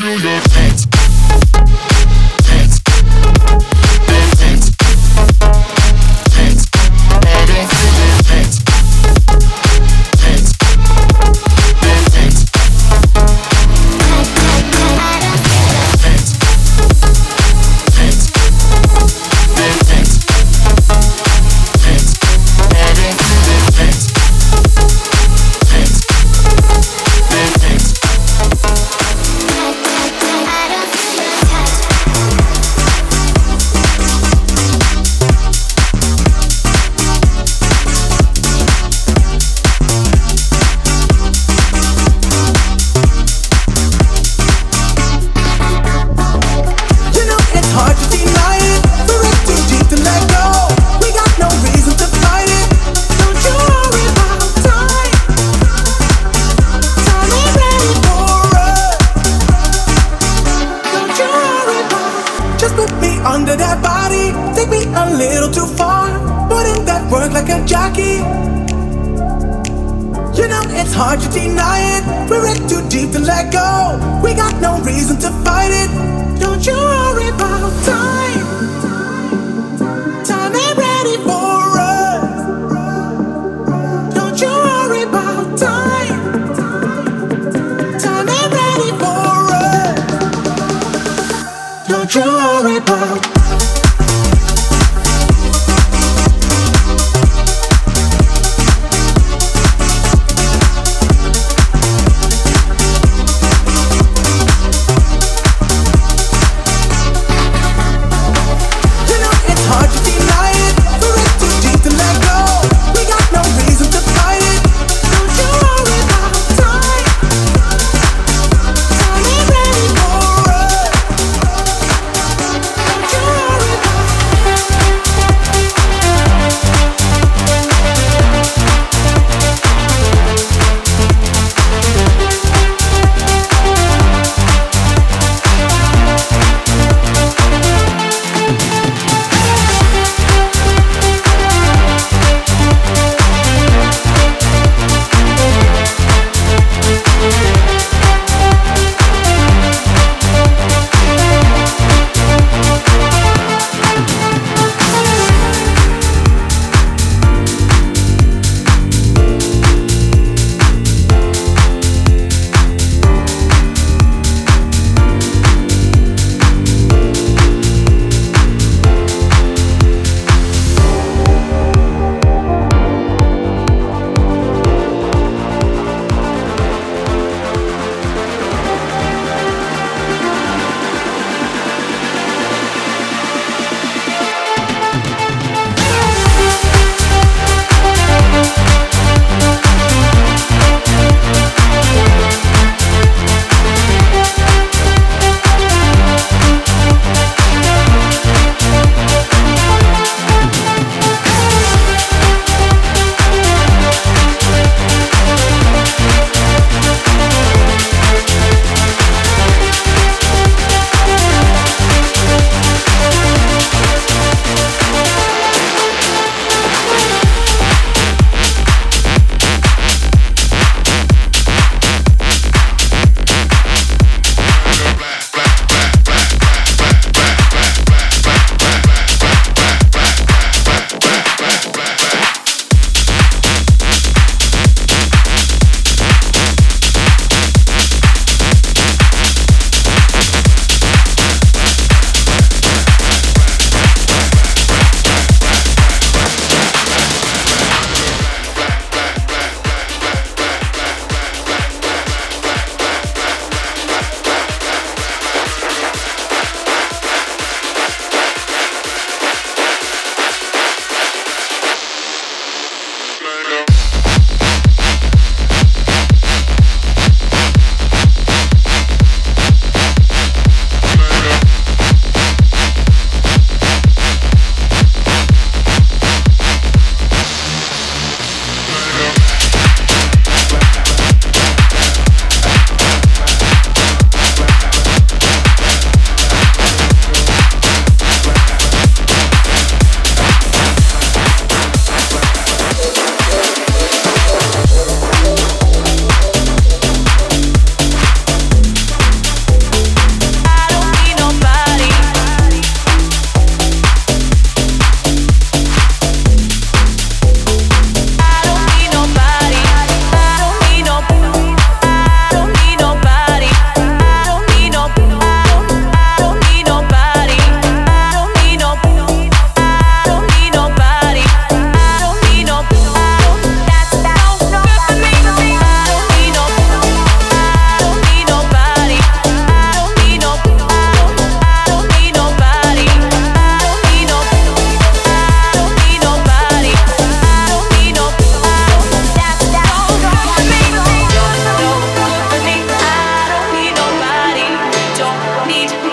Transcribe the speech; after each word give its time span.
feel 0.00 0.18
your 0.18 0.40
pain 0.40 0.69
love. 93.00 93.39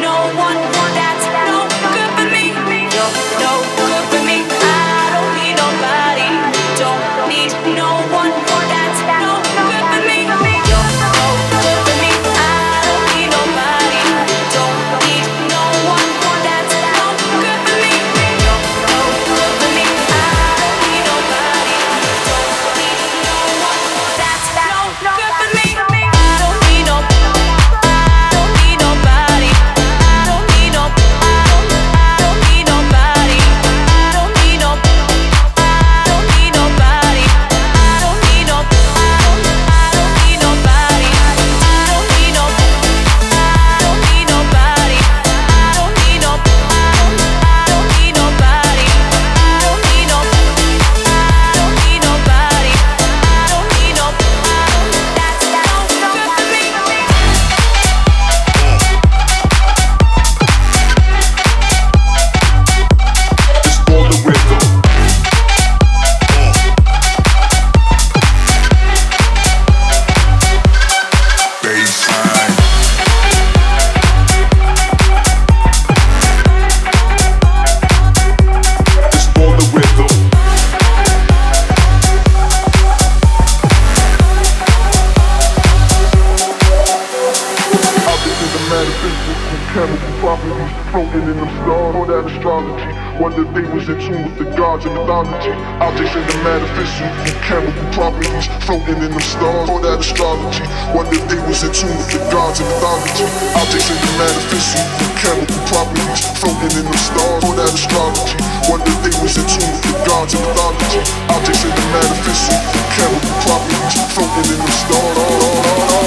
no 0.02 0.34
one 0.36 0.47
mythology. 94.94 95.54
Objects 95.82 96.16
in 96.16 96.24
the 96.28 96.38
metaphysical, 96.44 97.10
chemical 97.44 97.88
properties 97.92 98.48
floating 98.64 99.00
in 99.02 99.12
the 99.12 99.24
stars. 99.24 99.70
All 99.70 99.80
that 99.82 100.00
astrology. 100.00 100.66
What 100.94 101.08
if 101.12 101.24
they 101.28 101.40
was 101.48 101.64
in 101.64 101.72
tune 101.74 101.96
with 101.98 102.12
the 102.14 102.20
gods 102.32 102.60
and 102.60 102.70
mythology? 102.70 103.26
Objects 103.58 103.90
in 103.92 103.98
the 103.98 104.12
metaphysical, 104.20 105.10
chemical 105.18 105.60
properties 105.68 106.22
floating 106.40 106.74
in 106.80 106.86
the 106.88 107.00
stars. 107.00 107.44
All 107.44 107.56
that 107.58 107.74
astrology. 107.74 108.40
What 108.70 108.82
if 108.86 108.98
they 109.04 109.16
was 109.20 109.36
in 109.36 109.48
tune 109.48 109.72
with 109.72 109.84
the 109.90 109.96
gods 110.06 110.34
and 110.36 110.44
mythology? 110.44 111.02
Objects 111.34 111.64
in 111.66 111.72
the 111.74 111.86
metaphysical, 111.92 112.84
chemical 112.96 113.34
properties 113.44 113.96
floating 114.14 114.48
in 114.56 114.60
the 114.62 114.74
stars. 114.76 115.98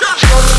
Shut 0.00 0.57